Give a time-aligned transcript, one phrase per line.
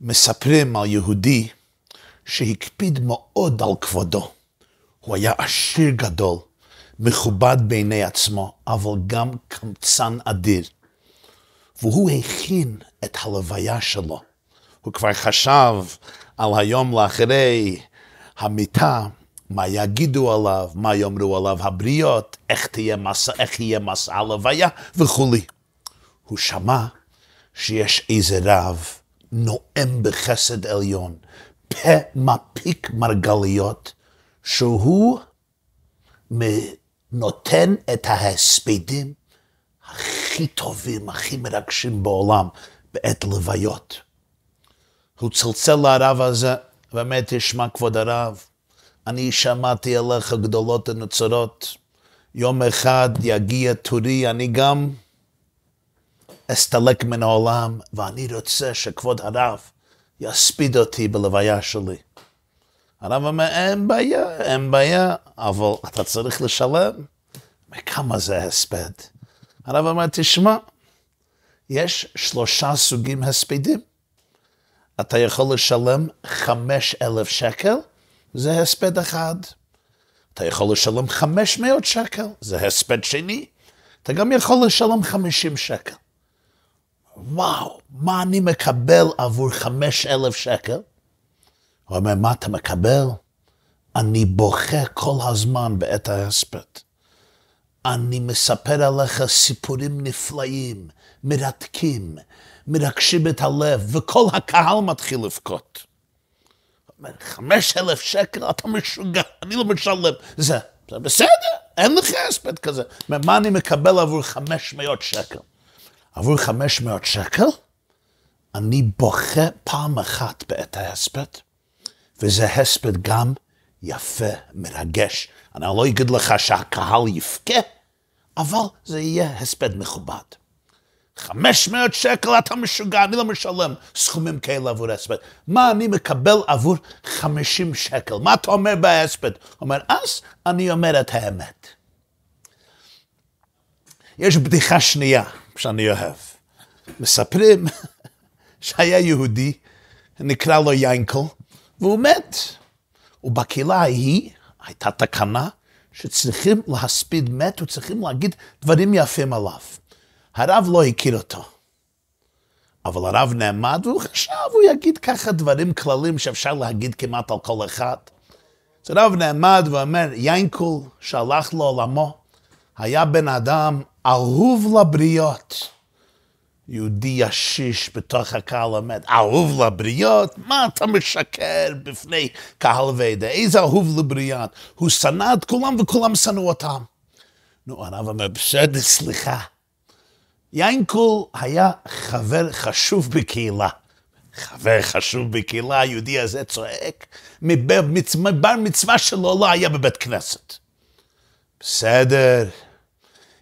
[0.00, 1.48] מספרים על יהודי
[2.24, 4.30] שהקפיד מאוד על כבודו.
[5.00, 6.38] הוא היה עשיר גדול,
[6.98, 10.64] מכובד בעיני עצמו, אבל גם קמצן אדיר.
[11.82, 14.20] והוא הכין את הלוויה שלו.
[14.80, 15.74] הוא כבר חשב
[16.36, 17.80] על היום לאחרי
[18.38, 19.06] המיטה,
[19.50, 25.40] מה יגידו עליו, מה יאמרו עליו הבריות, איך, תהיה מסע, איך יהיה מסע הלוויה וכולי.
[26.24, 26.84] הוא שמע
[27.54, 28.97] שיש איזה רב
[29.32, 31.16] נואם בחסד עליון,
[31.68, 33.92] פה מפיק מרגליות,
[34.42, 35.20] שהוא
[37.12, 39.12] נותן את ההספדים
[39.88, 42.48] הכי טובים, הכי מרגשים בעולם
[42.94, 44.00] בעת לוויות.
[45.20, 46.54] הוא צלצל לרב הזה
[46.92, 48.42] ואומר, תשמע כבוד הרב,
[49.06, 51.76] אני שמעתי עליך גדולות ונצורות,
[52.34, 54.90] יום אחד יגיע תורי, אני גם
[56.48, 59.60] אסתלק מן העולם, ואני רוצה שכבוד הרב
[60.20, 61.96] יספיד אותי בלוויה שלי.
[63.00, 66.92] הרב אומר, אין בעיה, אין בעיה, אבל אתה צריך לשלם.
[67.76, 68.90] וכמה זה הספד?
[69.64, 70.56] הרב אומר, תשמע,
[71.70, 73.80] יש שלושה סוגים הספדים.
[75.00, 77.74] אתה יכול לשלם חמש אלף שקל,
[78.34, 79.36] זה הספד אחד.
[80.34, 83.46] אתה יכול לשלם חמש מאות שקל, זה הספד שני.
[84.02, 85.94] אתה גם יכול לשלם חמישים שקל.
[87.26, 90.80] וואו, מה אני מקבל עבור חמש אלף שקל?
[91.88, 93.06] הוא אומר, מה אתה מקבל?
[93.96, 96.58] אני בוכה כל הזמן בעת ההספד.
[97.86, 100.88] אני מספר עליך סיפורים נפלאים,
[101.24, 102.16] מרתקים,
[102.66, 105.84] מרגשים את הלב, וכל הקהל מתחיל לבכות.
[107.20, 110.12] חמש אלף שקל, אתה משוגע, אני לא משלם.
[110.36, 110.58] זה,
[110.90, 111.28] זה בסדר,
[111.76, 112.82] אין לך הספד כזה.
[113.08, 115.38] מה אני מקבל עבור חמש מאות שקל?
[116.18, 117.46] עבור חמש מאות שקל,
[118.54, 121.24] אני בוכה פעם אחת בעת ההספד,
[122.22, 123.32] וזה הספד גם
[123.82, 124.24] יפה,
[124.54, 125.28] מרגש.
[125.54, 127.60] אני לא אגיד לך שהקהל יבכה,
[128.36, 130.14] אבל זה יהיה הספד מכובד.
[131.16, 135.16] 500 שקל אתה משוגע, אני לא משלם סכומים כאלה עבור הספד.
[135.48, 138.14] מה אני מקבל עבור 50 שקל?
[138.14, 139.30] מה אתה אומר בהספד?
[139.60, 141.66] אומר, אז אני אומר את האמת.
[144.18, 145.24] יש בדיחה שנייה
[145.58, 146.14] שאני אוהב.
[147.00, 147.64] מספרים
[148.60, 149.52] שהיה יהודי,
[150.20, 151.18] נקרא לו ינקל,
[151.80, 152.36] והוא מת.
[153.24, 154.30] ובקהילה ההיא
[154.66, 155.48] הייתה תקנה
[155.92, 159.60] שצריכים להספיד מת וצריכים להגיד דברים יפים עליו.
[160.34, 161.44] הרב לא הכיר אותו.
[162.84, 167.64] אבל הרב נעמד והוא חשב, הוא יגיד ככה דברים כללים שאפשר להגיד כמעט על כל
[167.64, 167.96] אחד.
[168.86, 172.17] אז הרב נעמד ואומר, ינקול שהלך לעולמו,
[172.78, 175.70] היה בן אדם אהוב לבריות.
[176.68, 180.34] יהודי ישיש בתוך הקהל עומד, אהוב לבריות?
[180.36, 182.28] מה אתה משקר בפני
[182.58, 183.26] קהל ועדה?
[183.26, 184.50] איזה אהוב לבריות?
[184.74, 186.82] הוא שנא את כולם וכולם שנאו אותם.
[187.66, 189.38] נו, הרב אומר, בסדר, סליחה.
[190.52, 193.68] יינקול היה חבר חשוב בקהילה.
[194.34, 197.06] חבר חשוב בקהילה, היהודי הזה צועק,
[197.42, 200.54] מבר מצווה שלו לא היה בבית כנסת.
[201.60, 202.48] בסדר,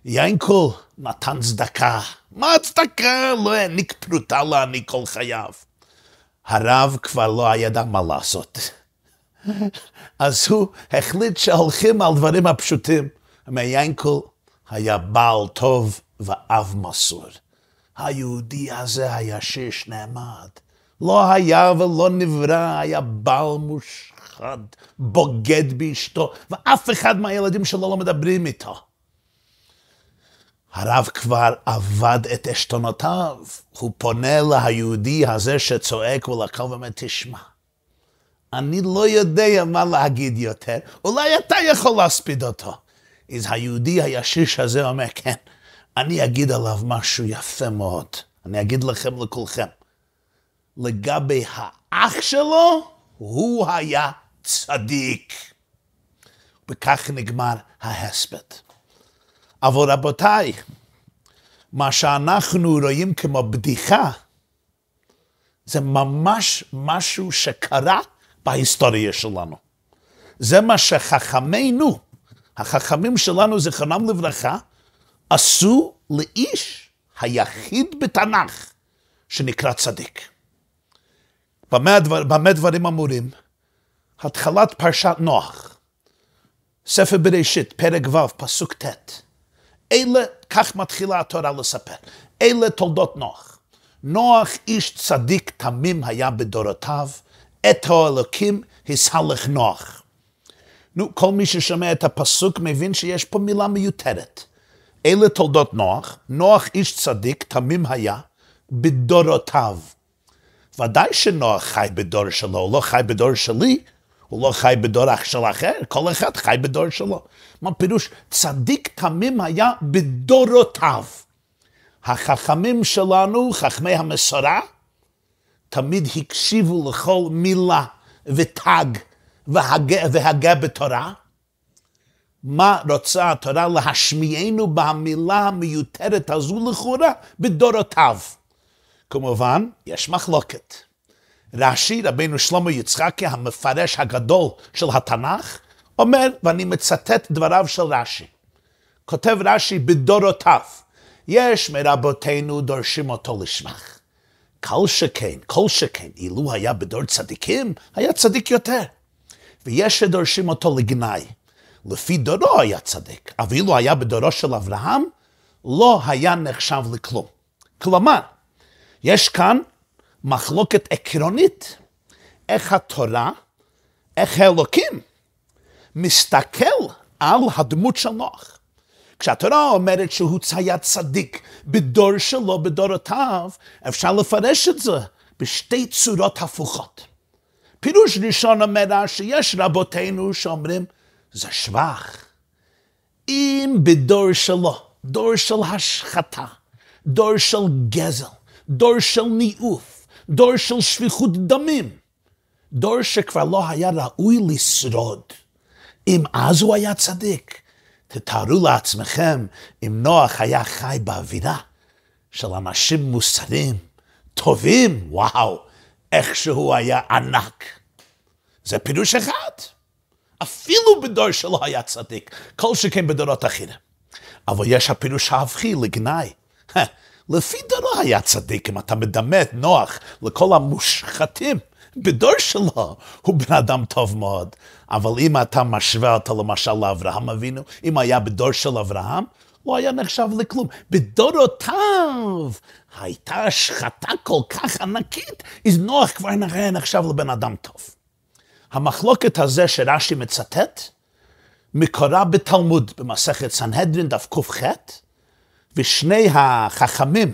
[0.09, 2.00] יינקול נתן צדקה.
[2.33, 3.34] מה הצדקה?
[3.44, 5.50] לא העניק פרוטה להעניק כל חייו.
[6.47, 8.71] הרב כבר לא ידע מה לעשות.
[10.19, 13.09] אז הוא החליט שהולכים על דברים הפשוטים.
[13.49, 14.09] מיינקל
[14.71, 17.27] היה בעל טוב ואב מסור.
[17.97, 20.49] היהודי הזה היה שש נעמד.
[21.00, 24.59] לא היה ולא נברא, היה בעל מושחד,
[24.99, 28.85] בוגד באשתו, ואף אחד מהילדים שלו לא מדברים איתו.
[30.76, 33.37] הרב כבר עבד את עשתונותיו.
[33.78, 37.38] הוא פונה ליהודי הזה שצועק ולקל ואומר, תשמע,
[38.53, 42.76] אני לא יודע מה להגיד יותר, אולי אתה יכול להספיד אותו.
[43.37, 45.34] אז היהודי הישיש הזה אומר, כן,
[45.97, 48.06] אני אגיד עליו משהו יפה מאוד.
[48.47, 49.66] אני אגיד לכם לכולכם.
[50.76, 54.11] לגבי האח שלו, הוא היה
[54.44, 55.32] צדיק.
[56.70, 58.65] וכך נגמר ההספד.
[59.66, 60.52] אבל רבותיי,
[61.72, 64.10] מה שאנחנו רואים כמו בדיחה,
[65.64, 68.00] זה ממש משהו שקרה
[68.44, 69.56] בהיסטוריה שלנו.
[70.38, 71.98] זה מה שחכמינו,
[72.56, 74.58] החכמים שלנו, זיכרונם לברכה,
[75.30, 76.90] עשו לאיש
[77.20, 78.72] היחיד בתנ"ך
[79.28, 80.28] שנקרא צדיק.
[81.72, 83.30] במה, דבר, במה דברים אמורים?
[84.20, 85.78] התחלת פרשת נוח,
[86.86, 89.25] ספר בראשית, פרק ו', פסוק ט'.
[89.93, 91.94] אלה, כך מתחילה התורה לספר.
[92.43, 93.59] אלה תולדות נוח.
[94.03, 97.09] נוח איש צדיק תמים היה בדורותיו,
[97.71, 100.03] את האלוקים הסהלך נוח.
[100.97, 104.44] נו, כל מי ששומע את הפסוק מבין שיש פה מילה מיותרת.
[105.06, 108.19] אלה תולדות נוח, נוח איש צדיק, תמים היה,
[108.73, 109.79] בדורותיו.
[110.81, 113.79] ודאי שנוח חי בדור שלו, הוא לא חי בדור שלי,
[114.29, 117.25] הוא לא חי בדור של אחר, כל אחד חי בדור שלו.
[117.62, 118.11] מה פירוש?
[118.31, 121.05] צדיק תמים היה בדורותיו.
[122.05, 124.61] החכמים שלנו, חכמי המסורה,
[125.69, 127.85] תמיד הקשיבו לכל מילה
[128.26, 128.85] ותג
[129.47, 131.12] והגה, והגה בתורה.
[132.44, 138.19] מה רוצה התורה להשמיענו במילה המיותרת הזו לכאורה בדורותיו.
[139.11, 140.75] כמובן, יש מחלוקת.
[141.55, 145.59] רש"י, רבינו שלמה יצחקי, המפרש הגדול של התנ"ך,
[145.98, 148.26] אומר, ואני מצטט דבריו של רש"י.
[149.04, 150.60] כותב רש"י בדורותיו,
[151.28, 153.98] יש מרבותינו דורשים אותו לשבח.
[154.64, 158.82] כל שכן, כל שכן, אילו היה בדור צדיקים, היה צדיק יותר.
[159.66, 161.25] ויש שדורשים אותו לגנאי.
[161.87, 165.04] לפי דורו היה צדיק, אבל אילו היה בדורו של אברהם,
[165.64, 167.26] לא היה נחשב לכלום.
[167.78, 168.20] כלומר,
[169.04, 169.58] יש כאן
[170.25, 171.78] מחלוקת עקרונית,
[172.49, 173.31] איך התורה,
[174.16, 175.00] איך האלוקים
[175.96, 176.64] מסתכל
[177.20, 178.58] על הדמות של נוח.
[179.19, 183.50] כשהתורה אומרת שהוא היה צדיק בדור שלו, בדורותיו,
[183.88, 184.98] אפשר לפרש את זה
[185.40, 187.06] בשתי צורות הפוכות.
[187.81, 190.84] פירוש ראשון אומר שיש רבותינו שאומרים,
[191.32, 192.25] זה שבח.
[193.28, 196.44] אם בדור שלו, דור של השחתה,
[197.06, 198.25] דור של גזל,
[198.69, 201.90] דור של ניאוף, דור של שפיכות דמים,
[202.72, 205.22] דור שכבר לא היה ראוי לשרוד.
[206.08, 207.61] אם אז הוא היה צדיק,
[208.08, 209.47] תתארו לעצמכם
[209.82, 211.58] אם נוח היה חי באווירה
[212.31, 213.79] של אנשים מוסריים,
[214.35, 215.62] טובים, וואו,
[216.12, 217.64] איך שהוא היה ענק.
[218.64, 219.50] זה פירוש אחד.
[220.43, 223.69] אפילו בדור שלו היה צדיק, כל שכן בדורות אחרים.
[224.49, 226.32] אבל יש הפירוש ההפכי לגנאי.
[227.29, 231.59] לפי דורו היה צדיק, אם אתה מדמה את נוח לכל המושחתים
[231.96, 234.56] בדור שלו, הוא בן אדם טוב מאוד.
[234.90, 239.25] אבל אם אתה משווה אותו למשל לאברהם אבינו, אם היה בדור של אברהם,
[239.66, 240.69] לא היה נחשב לכלום.
[240.90, 242.50] בדורותיו
[243.00, 247.90] הייתה השחתה כל כך ענקית, אז נוח כבר היה נחשב לבן אדם טוב.
[248.72, 250.81] המחלוקת הזה שרש"י מצטט,
[251.75, 254.62] מקורה בתלמוד, במסכת סנהדרין, דף ק"ח,
[255.76, 257.32] ושני החכמים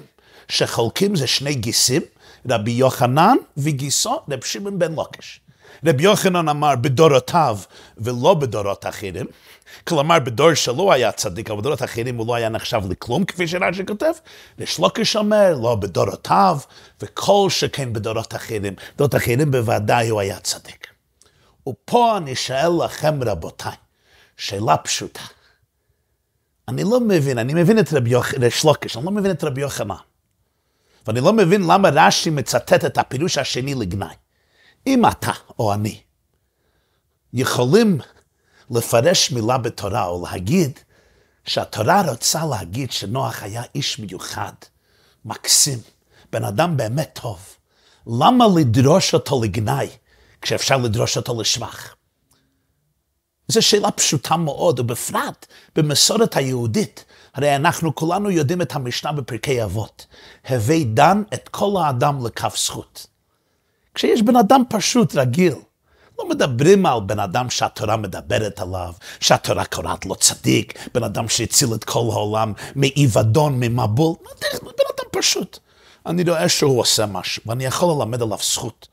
[0.49, 2.03] שחולקים זה שני גיסים,
[2.50, 5.41] רבי יוחנן וגיסו רבי שמעון בן לוקש.
[5.87, 7.59] רבי יוחנן אמר בדורותיו
[7.99, 9.27] ולא בדורות אחרים,
[9.85, 13.87] כלומר בדור שלו היה צדיק, אבל בדורות אחרים הוא לא היה נחשב לכלום, כפי שרש"י
[13.87, 14.12] כותב.
[14.59, 16.59] ושלוקש אומר, לא בדורותיו,
[17.00, 18.75] וכל שכן בדורות אחרים.
[18.94, 20.87] בדורות אחרים בוודאי הוא היה צדיק.
[21.69, 23.73] ופה אני שואל לכם, רבותיי,
[24.37, 25.23] שאלה פשוטה.
[26.69, 28.33] אני לא מבין, אני מבין את רבי יוח...
[28.49, 29.94] שלוקש, אני לא מבין את רבי יוחנן.
[31.07, 34.15] ואני לא מבין למה רש"י מצטט את הפירוש השני לגנאי.
[34.87, 36.01] אם אתה או אני
[37.33, 37.99] יכולים
[38.71, 40.79] לפרש מילה בתורה או להגיד
[41.45, 44.53] שהתורה רוצה להגיד שנוח היה איש מיוחד,
[45.25, 45.79] מקסים,
[46.33, 47.57] בן אדם באמת טוב,
[48.07, 49.89] למה לדרוש אותו לגנאי
[50.41, 51.94] כשאפשר לדרוש אותו לשבח?
[53.49, 57.05] זו שאלה פשוטה מאוד, ובפרט במסורת היהודית.
[57.34, 60.06] הרי אנחנו כולנו יודעים את המשנה בפרקי אבות.
[60.48, 63.06] הווי דן את כל האדם לכף זכות.
[63.94, 65.55] כשיש בן אדם פשוט, רגיל,
[66.19, 71.74] לא מדברים על בן אדם שהתורה מדברת עליו, שהתורה קוראת לו צדיק, בן אדם שהציל
[71.74, 74.15] את כל העולם מאיבדון, ממבול,
[74.62, 75.58] בן אדם פשוט.
[76.06, 78.89] אני רואה שהוא עושה משהו, ואני יכול ללמד עליו זכות,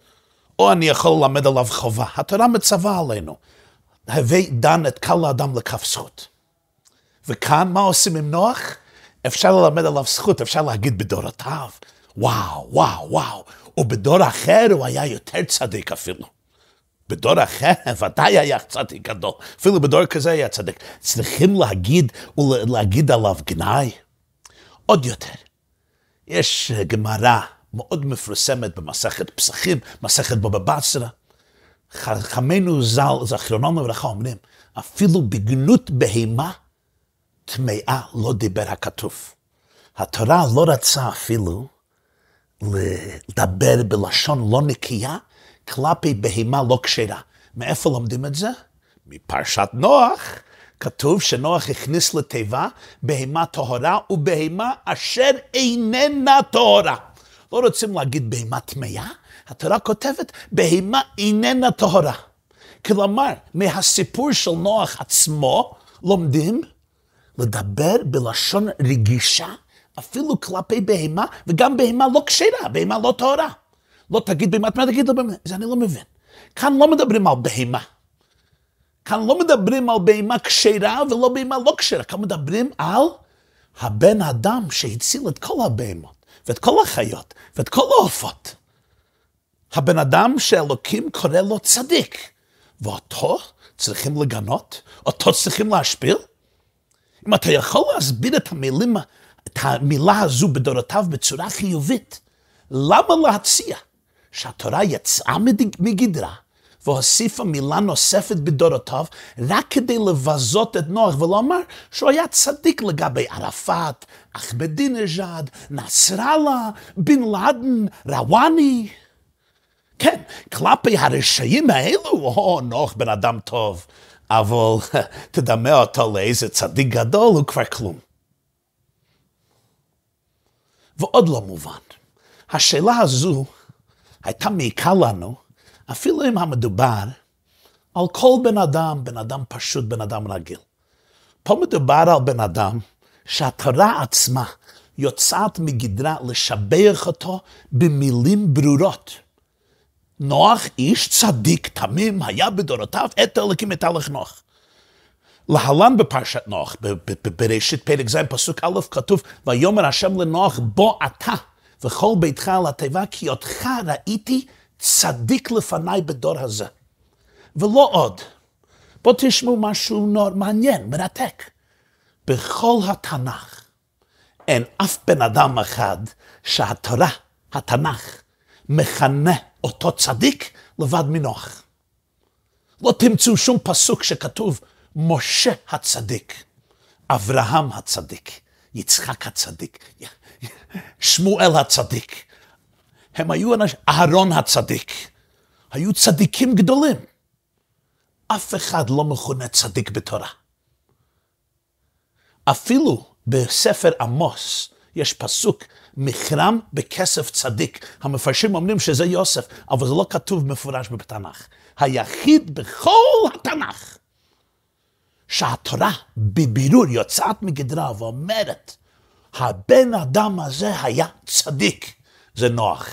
[0.60, 2.06] או אני יכול ללמד עליו חובה.
[2.16, 3.36] התורה מצווה עלינו.
[4.10, 6.28] הווי דן את כל האדם לכף זכות.
[7.30, 8.62] וכאן, מה עושים עם נוח?
[9.28, 11.70] אפשר ללמד עליו זכות, אפשר להגיד בדורותיו,
[12.18, 13.46] וואו, וואו, וואו,
[13.78, 16.26] ובדור אחר הוא היה יותר צדיק אפילו.
[17.10, 20.84] בדור אחר ודאי היה צדיק גדול, אפילו בדור כזה היה צדיק.
[21.00, 23.92] צריכים להגיד ולהגיד עליו גנאי.
[24.86, 25.34] עוד יותר,
[26.28, 27.40] יש גמרא
[27.74, 31.08] מאוד מפורסמת במסכת פסחים, מסכת בבא בסרה.
[31.92, 34.38] חכמינו ז"ל, זכרונם לברכה, אומרים,
[34.80, 36.52] אפילו בגנות בהמה
[37.56, 39.14] טמאה לא דיבר הכתוב.
[39.98, 41.68] התורה לא רצה אפילו
[42.62, 45.18] לדבר בלשון לא נקייה
[45.68, 47.22] כלפי בהמה לא כשרה.
[47.56, 48.50] מאיפה לומדים את זה?
[49.08, 50.22] מפרשת נוח.
[50.80, 52.68] כתוב שנוח הכניס לתיבה
[53.04, 56.96] בהמה טהורה ובהמה אשר איננה טהורה.
[57.52, 59.08] לא רוצים להגיד בהמה טמאה,
[59.48, 62.14] התורה כותבת, בהמה איננה טהרה.
[62.86, 66.62] כלומר, מהסיפור של נוח עצמו לומדים
[67.40, 69.48] לדבר בלשון רגישה,
[70.00, 73.50] אפילו כלפי בהמה, וגם בהמה לא כשרה, בהמה לא טהרה.
[74.12, 76.04] לא תגיד בהמה טמאה, תגיד בהמה, זה אני לא מבין.
[76.56, 77.80] כאן לא מדברים על בהמה.
[79.06, 83.04] כאן לא מדברים על בהמה כשרה ולא בהמה לא כשרה, כאן מדברים על
[83.80, 88.56] הבן אדם שהציל את כל הבהמות, ואת כל החיות, ואת כל העופות.
[89.74, 92.18] הבן אדם שאלוקים קורא לו צדיק,
[92.82, 93.38] ואותו
[93.78, 96.18] צריכים לגנות, אותו צריכים להשפיל.
[97.28, 98.98] אם אתה יכול להסביר את המילים,
[99.48, 102.20] את המילה הזו בדורותיו בצורה חיובית,
[102.72, 103.78] למה להציע
[104.32, 105.38] שהתורה יצאה
[105.80, 106.34] מגדרה
[106.86, 109.06] והוסיפה מילה נוספת בדורותיו,
[109.48, 111.60] רק כדי לבזות את נוח ולומר
[111.92, 118.90] שהוא היה צדיק לגבי ערפאת, אחמדינג'אד, נסראללה, בן לאדן, רוואני.
[120.00, 120.22] כן,
[120.54, 123.86] כלפי הרשעים האלו, או, נוח בן אדם טוב,
[124.30, 124.76] אבל
[125.32, 128.00] תדמה אותו לאיזה צדיק גדול, הוא כבר כלום.
[130.98, 131.80] ועוד לא מובן.
[132.50, 133.46] השאלה הזו
[134.24, 135.36] הייתה מעיקה לנו
[135.92, 137.04] אפילו אם המדובר
[137.94, 140.60] על כל בן אדם, בן אדם פשוט, בן אדם רגיל.
[141.44, 142.80] פה מדובר על בן אדם
[143.26, 144.46] שהתורה עצמה
[144.98, 147.40] יוצאת מגדרה לשבח אותו
[147.72, 149.12] במילים ברורות.
[150.20, 154.44] נוח איש צדיק תמים היה בדורותיו את אלוקים את הלך נוח.
[155.50, 156.76] להלן בפרשת נוח,
[157.38, 161.34] בראשית פרק ז' פסוק א' כתוב, ויאמר השם לנוח בוא אתה
[161.84, 164.46] וכל ביתך על התיבה כי אותך ראיתי
[164.80, 166.66] צדיק לפניי בדור הזה.
[167.56, 168.22] ולא עוד.
[169.04, 171.44] בואו תשמעו משהו נור, מעניין, מרתק.
[172.28, 173.64] בכל התנ"ך
[174.48, 175.98] אין אף בן אדם אחד
[176.44, 177.10] שהתורה,
[177.54, 178.22] התנ"ך,
[178.70, 181.64] מכנה אותו צדיק לבד מנוח.
[182.82, 184.60] לא תמצאו שום פסוק שכתוב
[184.96, 186.44] משה הצדיק,
[187.10, 188.40] אברהם הצדיק,
[188.76, 189.94] יצחק הצדיק,
[191.00, 192.24] שמואל הצדיק,
[193.16, 194.92] הם היו אנשים, אהרון הצדיק,
[195.72, 196.96] היו צדיקים גדולים.
[198.28, 200.28] אף אחד לא מכונה צדיק בתורה.
[202.46, 205.64] אפילו בספר עמוס יש פסוק,
[206.02, 207.86] מחרם בכסף צדיק.
[208.02, 211.48] המפרשים אומרים שזה יוסף, אבל זה לא כתוב מפורש בתנ"ך.
[211.80, 212.92] היחיד בכל
[213.36, 213.98] התנ"ך
[215.28, 218.76] שהתורה בבירור יוצאת מגדרה ואומרת,
[219.34, 221.94] הבן אדם הזה היה צדיק,
[222.36, 222.90] זה נוח.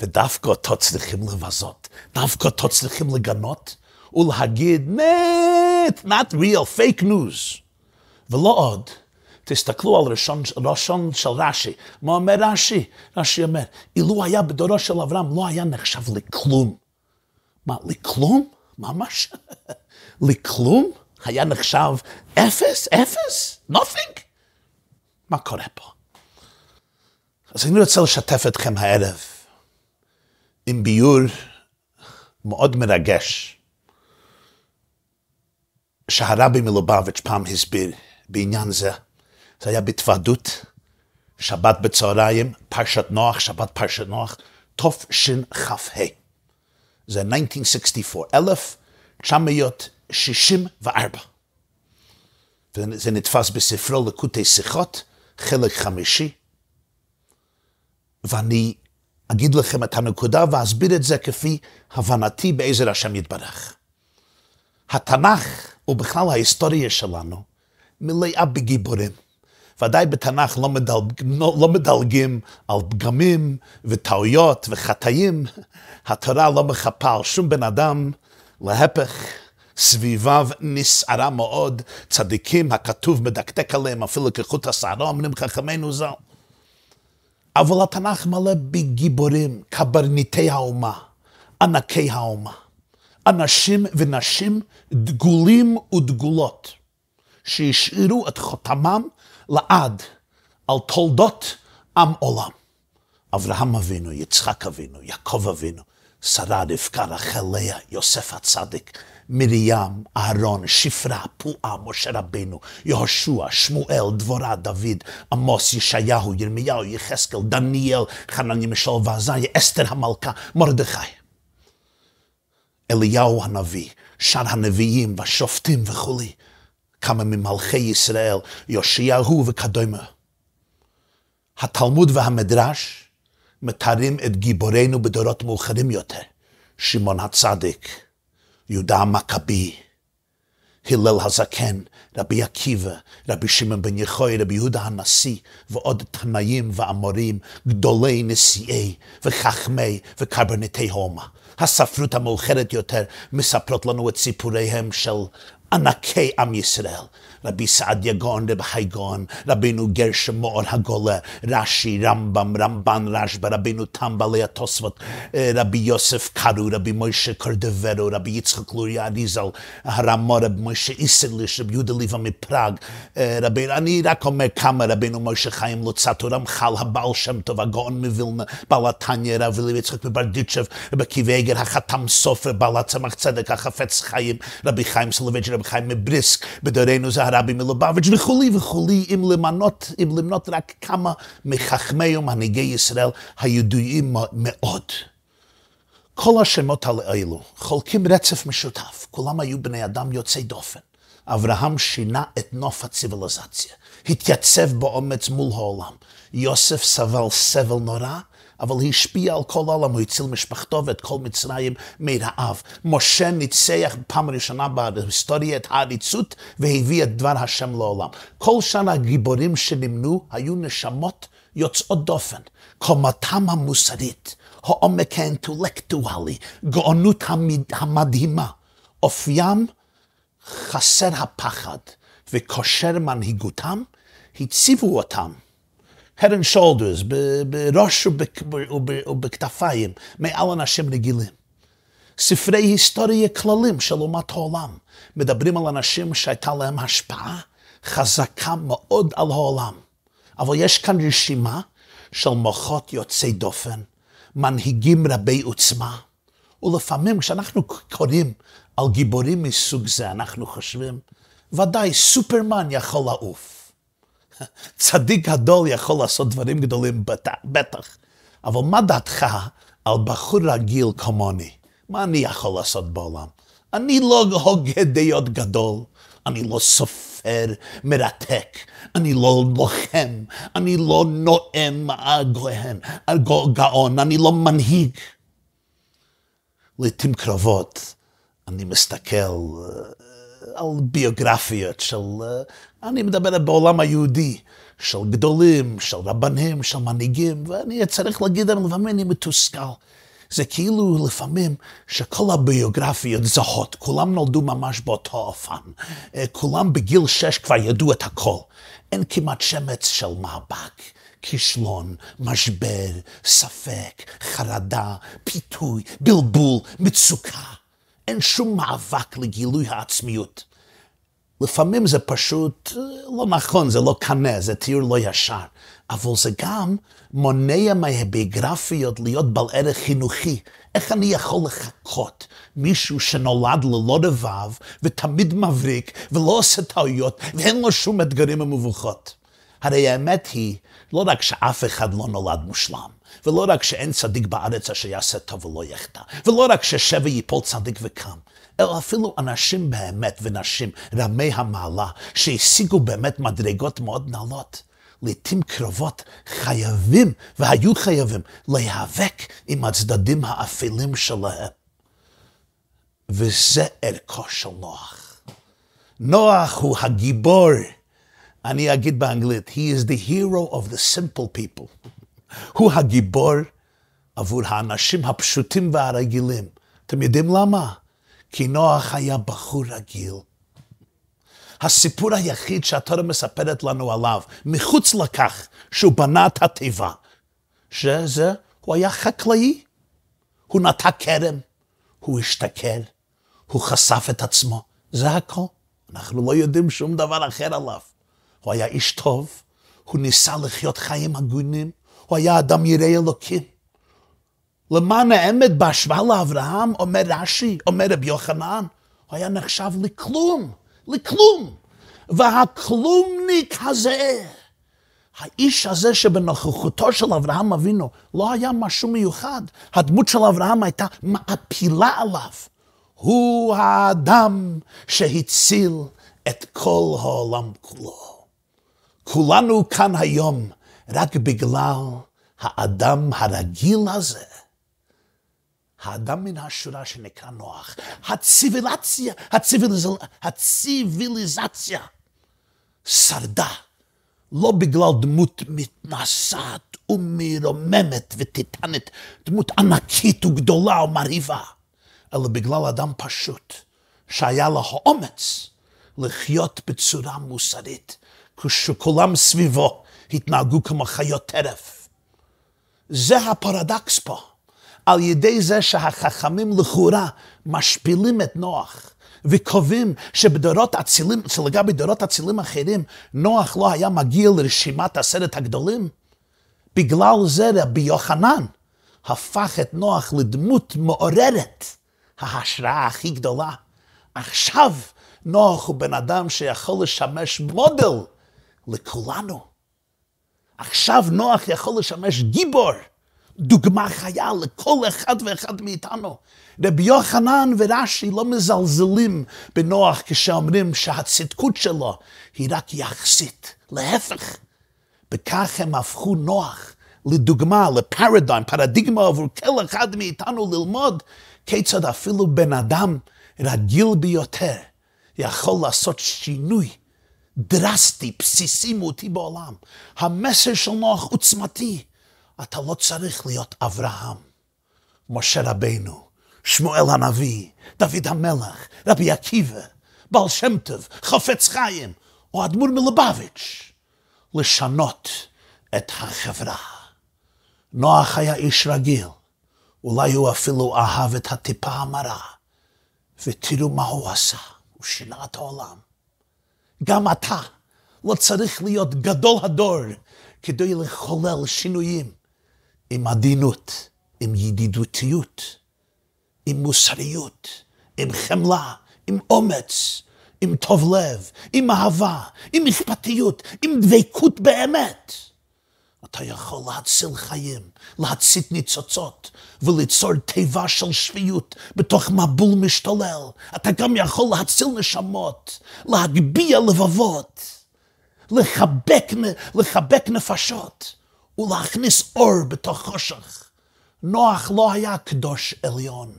[0.00, 3.76] ודווקא אותו צריכים לבזות, דווקא אותו צריכים לגנות
[4.12, 7.60] ולהגיד, מת, not real, fake news.
[8.30, 8.90] ולא עוד,
[9.48, 11.72] תסתכלו על ראשון, ראשון של רש"י.
[12.02, 12.84] מה אומר רש"י?
[13.16, 13.62] רש"י אומר,
[13.96, 16.76] אילו היה בדורו של אברהם, לא היה נחשב לכלום.
[17.66, 18.48] מה, לכלום?
[18.78, 19.32] ממש?
[20.28, 20.90] לכלום?
[21.24, 21.96] היה נחשב
[22.34, 22.88] אפס?
[22.88, 23.60] אפס?
[23.72, 24.20] nothing?
[25.30, 25.84] מה קורה פה?
[27.54, 29.20] אז אני רוצה לשתף אתכם הערב
[30.66, 31.20] עם ביור
[32.44, 33.58] מאוד מרגש,
[36.10, 37.90] שהרבי מלובביץ' פעם הסביר
[38.28, 38.90] בעניין זה.
[39.62, 40.64] זה היה בהתוועדות,
[41.38, 44.36] שבת בצהריים, פרשת נוח, שבת פרשת נוח,
[44.76, 45.76] תשכ"ה.
[47.06, 51.18] זה 1964, 1964.
[52.76, 55.02] וזה נתפס בספרו לקוטי שיחות,
[55.38, 56.32] חלק חמישי.
[58.24, 58.74] ואני
[59.28, 61.58] אגיד לכם את הנקודה ואסביר את זה כפי
[61.90, 63.74] הבנתי בעזר השם יתברך.
[64.90, 67.42] התנ"ך, ובכלל ההיסטוריה שלנו,
[68.00, 69.10] מלאה בגיבורים.
[69.82, 75.44] ודאי בתנ"ך לא, מדלג, לא, לא מדלגים על פגמים וטעויות וחטאים.
[76.06, 78.10] התורה לא מחפה על שום בן אדם,
[78.60, 79.12] להפך,
[79.76, 86.06] סביביו נסערה מאוד, צדיקים, הכתוב מדקדק עליהם אפילו כחוט השערה, אומרים חכמינו ז"ל.
[87.56, 90.92] אבל התנ"ך מלא בגיבורים, קברניטי האומה,
[91.62, 92.52] ענקי האומה,
[93.26, 94.60] אנשים ונשים
[94.92, 96.72] דגולים ודגולות,
[97.44, 99.02] שהשאירו את חותמם
[99.48, 100.02] לעד
[100.68, 101.56] על תולדות
[101.96, 102.50] עם עולם.
[103.34, 105.82] אברהם אבינו, יצחק אבינו, יעקב אבינו,
[106.22, 114.56] שרה, רבקה, רחל, לאה, יוסף הצדיק, מרים, אהרון, שפרה, פועה, משה רבנו, יהושע, שמואל, דבורה,
[114.56, 118.00] דוד, עמוס, ישעיהו, ירמיהו, יחזקאל, דניאל,
[118.30, 121.10] חנניה, משל ועזיה, אסתר המלכה, מרדכי.
[122.90, 123.88] אליהו הנביא,
[124.18, 126.32] שאר הנביאים והשופטים וכולי,
[127.00, 128.36] כמה ממלכי ישראל,
[128.68, 130.04] יאשיהו וכדומה.
[131.58, 133.08] התלמוד והמדרש
[133.62, 136.20] מתארים את גיבורינו בדורות מאוחרים יותר.
[136.78, 137.88] שמעון הצדיק,
[138.70, 139.76] יהודה המכבי,
[140.90, 141.80] הלל הזקן,
[142.18, 142.94] רבי עקיבא,
[143.28, 145.36] רבי שמעון בן יחוי, רבי יהודה הנשיא,
[145.70, 147.38] ועוד תנאים ואמורים,
[147.68, 151.26] גדולי נשיאי וחכמי וקברניטי הומה.
[151.58, 153.02] הספרות המאוחרת יותר
[153.32, 155.16] מספרות לנו את סיפוריהם של
[155.72, 157.02] ענקי עם ישראל.
[157.44, 161.18] רבי סעדיה גאון, רבי חי גאון, רבינו גרשם מאור הגולה,
[161.48, 165.00] רש"י, רמב"ם, רמב"ן רשב"א, רבינו תם בעלי התוספות,
[165.54, 169.46] רבי יוסף קרו, רבי מוישה קורדברו, רבי יצחק לוריה אריזל,
[169.84, 172.74] הרמ"א רבי מוישה איסרליש, רבי יהודה ליווא מפראג,
[173.16, 178.44] רבי, אני רק אומר כמה, רבינו מוישה חיים לוצאטו, רמח"ל, הבעל שם טוב, הגאון מווילנה,
[178.70, 184.00] בעל התניא, רבי לוי יצחק מברדיצ'ב, רבי עקיבא אייגר, החתם סופר, בעל הצמח צדק, החפץ
[184.00, 189.92] חיים, רבי חיים סולובייצ'יק, רבי חיים מבריסק, בדורנו זה הרבי מלובביץ' וכולי וכולי, אם למנות,
[190.02, 191.12] אם למנות רק כמה
[191.44, 193.08] מחכמי ומנהיגי ישראל
[193.40, 194.82] הידועים מאוד.
[196.14, 200.80] כל השמות האלו חולקים רצף משותף, כולם היו בני אדם יוצאי דופן.
[201.28, 203.72] אברהם שינה את נוף הציוויליזציה,
[204.08, 205.92] התייצב באומץ מול העולם.
[206.32, 208.18] יוסף סבל סבל נורא,
[208.60, 212.62] אבל השפיע על כל העולם, הוא הציל משפחתו ואת כל מצרים מרעב.
[212.84, 218.08] משה ניצח פעם ראשונה בהיסטוריה את העריצות והביא את דבר השם לעולם.
[218.38, 222.40] כל שנה הגיבורים שנמנו היו נשמות יוצאות דופן.
[222.78, 227.24] קומתם המוסרית, העומק האינטלקטואלי, גאונות
[227.72, 228.46] המדהימה,
[229.02, 229.66] אופיים
[230.46, 231.78] חסר הפחד
[232.32, 233.82] וכושר מנהיגותם,
[234.40, 235.32] הציבו אותם
[236.20, 237.04] head and shoulders,
[237.48, 238.06] בראש
[239.06, 241.38] ובכתפיים, מעל אנשים רגילים.
[242.18, 244.70] ספרי היסטוריה כללים של אומת העולם
[245.16, 247.40] מדברים על אנשים שהייתה להם השפעה
[247.84, 249.74] חזקה מאוד על העולם.
[250.38, 251.60] אבל יש כאן רשימה
[252.12, 253.80] של מוחות יוצאי דופן,
[254.36, 255.96] מנהיגים רבי עוצמה,
[256.62, 258.32] ולפעמים כשאנחנו קוראים
[258.76, 260.98] על גיבורים מסוג זה, אנחנו חושבים,
[261.52, 263.57] ודאי סופרמן יכול לעוף.
[264.76, 267.04] צדיק גדול יכול לעשות דברים גדולים
[267.44, 267.96] בטח,
[268.44, 269.26] אבל מה דעתך
[269.84, 271.50] על בחור רגיל כמוני?
[271.88, 273.26] מה אני יכול לעשות בעולם?
[273.74, 275.80] אני לא הוגה דעות גדול,
[276.26, 277.46] אני לא סופר
[277.84, 278.58] מרתק,
[278.94, 280.24] אני לא לוחם,
[280.56, 281.88] אני לא נואם
[283.52, 284.90] גאון, אני לא מנהיג.
[286.78, 287.94] לעתים קרובות
[288.48, 289.16] אני מסתכל
[290.54, 291.96] על ביוגרפיות של,
[292.82, 294.38] אני מדבר בעולם היהודי,
[294.78, 299.58] של גדולים, של רבנים, של מנהיגים, ואני צריך להגיד להם, לפעמים אני מתוסכל.
[300.30, 301.54] זה כאילו לפעמים
[301.86, 305.56] שכל הביוגרפיות זהות, כולם נולדו ממש באותו אופן,
[306.32, 308.38] כולם בגיל שש כבר ידעו את הכל.
[308.92, 310.82] אין כמעט שמץ של מאבק.
[311.22, 312.90] כישלון, משבר,
[313.24, 317.42] ספק, חרדה, פיתוי, בלבול, מצוקה.
[318.08, 320.44] אין שום מאבק לגילוי העצמיות.
[321.40, 322.82] לפעמים זה פשוט אה,
[323.16, 325.44] לא נכון, זה לא קנה, זה תיאור לא ישר.
[325.90, 326.76] אבל זה גם
[327.12, 330.40] מונע מהביוגרפיות להיות בעל ערך חינוכי.
[330.74, 337.72] איך אני יכול לחכות מישהו שנולד ללא רבב ותמיד מבריק ולא עושה טעויות ואין לו
[337.72, 339.14] שום אתגרים ומבוכות?
[339.62, 340.56] הרי האמת היא,
[340.92, 342.90] לא רק שאף אחד לא נולד מושלם,
[343.26, 347.78] ולא רק שאין צדיק בארץ אשר יעשה טוב ולא יחטא, ולא רק ששווה ייפול צדיק
[347.82, 348.18] וקם,
[348.60, 354.62] אלא אפילו אנשים באמת ונשים רמי המעלה, שהשיגו באמת מדרגות מאוד נעלות.
[355.02, 361.48] לעתים קרובות חייבים, והיו חייבים, להיאבק עם הצדדים האפלים שלהם.
[363.08, 365.20] וזה ערכו של נוח.
[366.00, 367.50] נוח הוא הגיבור.
[368.44, 371.88] אני אגיד באנגלית, he is the hero of the simple people.
[372.52, 373.34] הוא הגיבור
[374.16, 376.44] עבור האנשים הפשוטים והרגילים.
[376.86, 377.72] אתם יודעים למה?
[378.32, 380.14] כי נוח היה בחור רגיל.
[381.60, 386.92] הסיפור היחיד שהתורה מספרת לנו עליו, מחוץ לכך שהוא בנה את התיבה,
[387.70, 389.62] שזה, הוא היה חקלאי.
[390.46, 391.38] הוא נטע כרם,
[391.98, 392.80] הוא השתכר,
[393.46, 394.62] הוא חשף את עצמו,
[394.92, 395.44] זה הכל.
[395.94, 397.80] אנחנו לא יודעים שום דבר אחר עליו.
[398.40, 399.42] הוא היה איש טוב,
[399.84, 401.70] הוא ניסה לחיות חיים הגונים,
[402.06, 403.42] הוא היה אדם ירא אלוקים.
[404.70, 408.64] למען האמת, בהשוואה לאברהם, אומר רש"י, אומר רבי יוחנן,
[409.10, 410.50] הוא היה נחשב לכלום,
[410.88, 411.54] לכלום.
[412.08, 414.24] והכלומניק הזה,
[415.18, 419.42] האיש הזה שבנוכחותו של אברהם אבינו לא היה משהו מיוחד,
[419.74, 422.30] הדמות של אברהם הייתה מעפילה עליו.
[422.94, 425.72] הוא האדם שהציל
[426.28, 428.18] את כל העולם כולו.
[429.04, 430.50] כולנו כאן היום
[430.88, 431.82] רק בגלל
[432.40, 434.24] האדם הרגיל הזה,
[435.82, 437.76] האדם מן השורה שנקרא נוח,
[438.08, 439.88] הציבילציה, הציביליז...
[440.22, 441.80] הציביליזציה
[442.84, 443.48] שרדה,
[444.32, 448.90] לא בגלל דמות מתנשאת ומרוממת וטיטנית,
[449.26, 451.42] דמות ענקית וגדולה ומרהיבה,
[452.14, 453.54] אלא בגלל אדם פשוט,
[454.08, 455.50] שהיה לו האומץ
[455.98, 457.96] לחיות בצורה מוסרית,
[458.36, 461.88] כשכולם סביבו התנהגו כמו חיות טרף.
[462.88, 464.27] זה הפרדקס פה.
[464.88, 467.08] על ידי זה שהחכמים לכאורה
[467.46, 468.90] משפילים את נוח
[469.24, 472.82] וקובעים שבדורות אצילים, שלגבי דורות אצילים אחרים,
[473.14, 475.88] נוח לא היה מגיע לרשימת עשרת הגדולים,
[476.76, 478.44] בגלל זה רבי יוחנן
[479.04, 481.64] הפך את נוח לדמות מעוררת
[482.18, 483.50] ההשראה הכי גדולה.
[484.14, 484.72] עכשיו
[485.24, 488.04] נוח הוא בן אדם שיכול לשמש מודל
[488.68, 489.40] לכולנו.
[490.58, 492.72] עכשיו נוח יכול לשמש גיבור,
[493.38, 496.16] דוגמה חיה לכל אחד ואחד מאיתנו.
[496.64, 499.24] רבי יוחנן ורש"י לא מזלזלים
[499.54, 501.98] בנוח כשאומרים שהצדקות שלו
[502.36, 503.54] היא רק יחסית.
[503.72, 504.36] להפך,
[505.10, 506.74] בכך הם הפכו נוח
[507.06, 511.02] לדוגמה, לפרדיים, פרדיגמה עבור כל אחד מאיתנו ללמוד
[511.46, 512.98] כיצד אפילו בן אדם
[513.40, 514.54] רגיל ביותר
[515.18, 516.68] יכול לעשות שינוי
[517.38, 519.54] דרסטי, בסיסי, מהותי בעולם.
[519.98, 521.82] המסר של נוח עוצמתי.
[522.42, 524.16] אתה לא צריך להיות אברהם,
[525.10, 526.08] משה רבנו,
[526.44, 529.60] שמואל הנביא, דוד המלך, רבי עקיבא,
[530.10, 531.92] בעל שם טוב, חפץ חיים,
[532.34, 533.72] או אדמו"ר מלובביץ',
[534.34, 535.08] לשנות
[535.76, 536.56] את החברה.
[537.72, 539.08] נוח היה איש רגיל,
[539.84, 542.20] אולי הוא אפילו אהב את הטיפה המרה,
[543.26, 544.38] ותראו מה הוא עשה,
[544.74, 545.76] הוא שינה את העולם.
[546.84, 547.40] גם אתה
[548.04, 549.80] לא צריך להיות גדול הדור
[550.42, 552.17] כדי לחולל שינויים
[552.90, 553.88] עם עדינות,
[554.20, 555.56] עם ידידותיות,
[556.46, 557.48] עם מוסריות,
[557.96, 558.74] עם חמלה,
[559.06, 560.02] עם אומץ,
[560.40, 562.22] עם טוב לב, עם אהבה,
[562.52, 565.12] עם אכפתיות, עם דבקות באמת.
[566.04, 567.62] אתה יכול להציל חיים,
[567.98, 569.30] להצית ניצוצות
[569.62, 573.22] וליצור תיבה של שפיות בתוך מבול משתולל.
[573.56, 577.40] אתה גם יכול להציל נשמות, להגביה לבבות,
[578.30, 579.12] לחבק,
[579.54, 580.97] לחבק נפשות
[581.38, 583.44] ולהכניס אור בתוך חושך.
[584.02, 586.12] נוח לא היה קדוש עליון,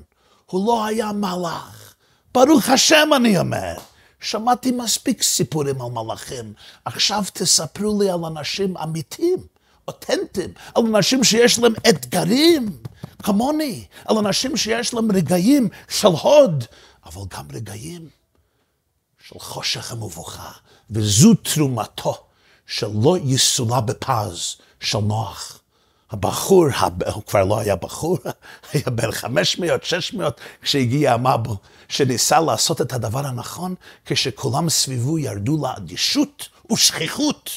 [0.46, 1.94] הוא לא היה מלאך.
[2.34, 3.74] ברוך השם אני אומר.
[4.22, 6.54] שמעתי מספיק סיפורים על מלאכים,
[6.86, 9.38] עכשיו תספרו לי על אנשים אמיתיים.
[9.90, 12.78] אותנטיים, על אנשים שיש להם אתגרים,
[13.24, 16.64] כמוני, על אנשים שיש להם רגעים של הוד,
[17.06, 18.10] אבל גם רגעים
[19.28, 20.52] של חושך ומבוכה,
[20.90, 22.18] וזו תרומתו
[22.66, 25.60] של לא יסולה בפז של נוח.
[26.12, 26.66] הבחור,
[27.14, 28.18] הוא כבר לא היה בחור,
[28.74, 36.50] היה בן 500, 600, כשהגיע המבו, שניסה לעשות את הדבר הנכון, כשכולם סביבו ירדו לאדישות
[36.72, 37.50] ושכיחות.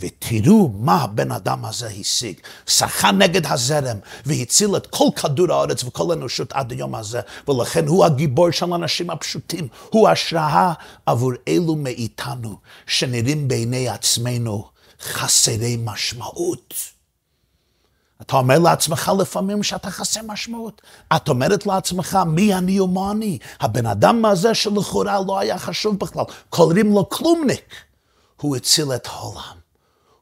[0.00, 2.36] ותראו מה הבן אדם הזה השיג.
[2.66, 3.96] שחה נגד הזרם
[4.26, 9.10] והציל את כל כדור הארץ וכל האנושות עד היום הזה, ולכן הוא הגיבור של האנשים
[9.10, 9.68] הפשוטים.
[9.90, 10.72] הוא השראה
[11.06, 14.71] עבור אלו מאיתנו שנראים בעיני עצמנו
[15.02, 16.74] חסרי משמעות.
[18.20, 20.82] אתה אומר לעצמך לפעמים שאתה חסר משמעות.
[21.16, 23.38] את אומרת לעצמך, מי אני ומה אני?
[23.60, 27.74] הבן אדם הזה שלכאורה לא היה חשוב בכלל, קוראים לו כלומניק.
[28.40, 29.56] הוא הציל את העולם.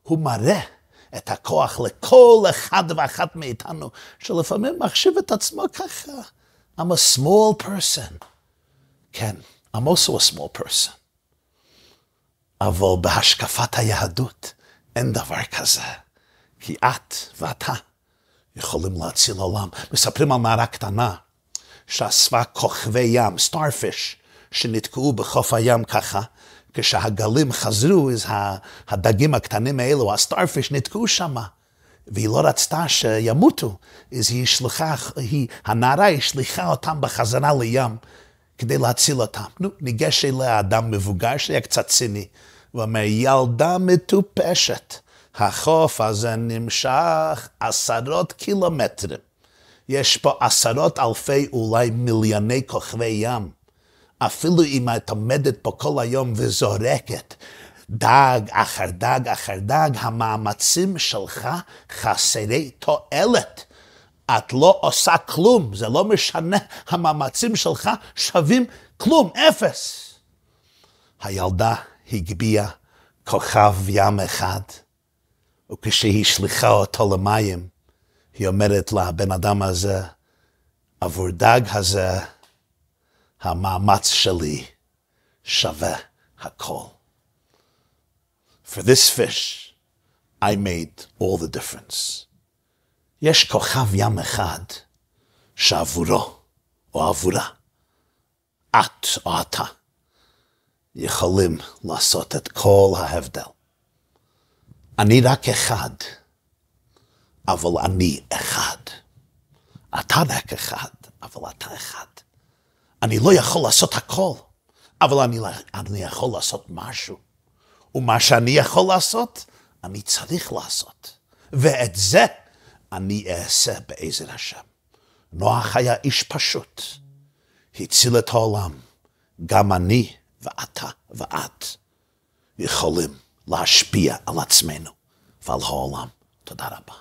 [0.02, 0.60] הוא מראה
[1.16, 6.12] את הכוח לכל אחד ואחת מאיתנו, שלפעמים מחשיב את עצמו ככה.
[6.80, 8.24] I'm a small person.
[9.12, 9.36] כן,
[9.76, 10.90] I'm also a small person.
[12.60, 14.54] אבל בהשקפת היהדות
[14.96, 15.80] אין דבר כזה.
[16.60, 17.72] כי את ואתה
[18.56, 19.68] יכולים להציל עולם.
[19.92, 21.14] מספרים על מערה קטנה
[21.86, 24.16] שאספה כוכבי ים, starfish,
[24.50, 26.20] שנתקעו בחוף הים ככה,
[26.74, 28.26] כשהגלים חזרו, אז
[28.88, 31.34] הדגים הקטנים האלו, הסטארפיש, נתקעו שם.
[32.06, 33.78] והיא לא רצתה שימותו,
[34.18, 37.96] אז היא שלחה, היא, הנערה השליחה אותם בחזרה לים
[38.58, 39.44] כדי להציל אותם.
[39.60, 42.26] נו, ניגש אליה אדם מבוגר שהיה קצת ציני,
[42.74, 44.94] ואומר, ילדה מטופשת,
[45.34, 49.18] החוף הזה נמשך עשרות קילומטרים.
[49.88, 53.50] יש פה עשרות אלפי, אולי מיליוני כוכבי ים.
[54.18, 57.34] אפילו אם את עומדת פה כל היום וזורקת
[57.90, 61.48] דג אחר דג אחר דג, המאמצים שלך
[61.92, 63.64] חסרי תועלת.
[64.30, 66.56] את לא עושה כלום, זה לא משנה,
[66.88, 68.64] המאמצים שלך שווים
[68.96, 70.14] כלום, אפס.
[71.22, 71.74] הילדה
[72.12, 72.68] הגביה
[73.24, 74.60] כוכב ים אחד,
[75.72, 77.68] וכשהיא שליחה אותו למים,
[78.34, 80.02] היא אומרת לבן אדם הזה,
[81.00, 82.10] עבור דג הזה,
[83.40, 84.64] המאמץ שלי
[85.44, 85.96] שווה
[86.40, 86.84] הכל.
[88.64, 89.74] For this fish,
[90.42, 92.26] I made all the difference.
[93.22, 94.64] יש כוכב ים אחד
[95.54, 96.38] שעבורו
[96.94, 97.48] או עבורה,
[98.70, 99.64] את או אתה,
[101.00, 103.50] יכולים לעשות את כל ההבדל.
[104.98, 105.90] אני רק אחד,
[107.48, 108.76] אבל אני אחד.
[110.00, 110.88] אתה רק אחד,
[111.22, 112.06] אבל אתה אחד.
[113.02, 114.32] אני לא יכול לעשות הכל,
[115.00, 115.38] אבל אני,
[115.74, 117.16] אני יכול לעשות משהו.
[117.94, 119.44] ומה שאני יכול לעשות,
[119.84, 121.18] אני צריך לעשות.
[121.52, 122.26] ואת זה
[122.92, 124.60] אני אעשה בעזר השם.
[125.32, 126.82] נוח היה איש פשוט,
[127.80, 128.72] הציל את העולם.
[129.46, 131.64] גם אני ואתה ואת
[132.58, 133.10] יכולים
[133.48, 134.90] להשפיע על עצמנו
[135.46, 136.08] ועל העולם.
[136.44, 136.94] תודה רבה.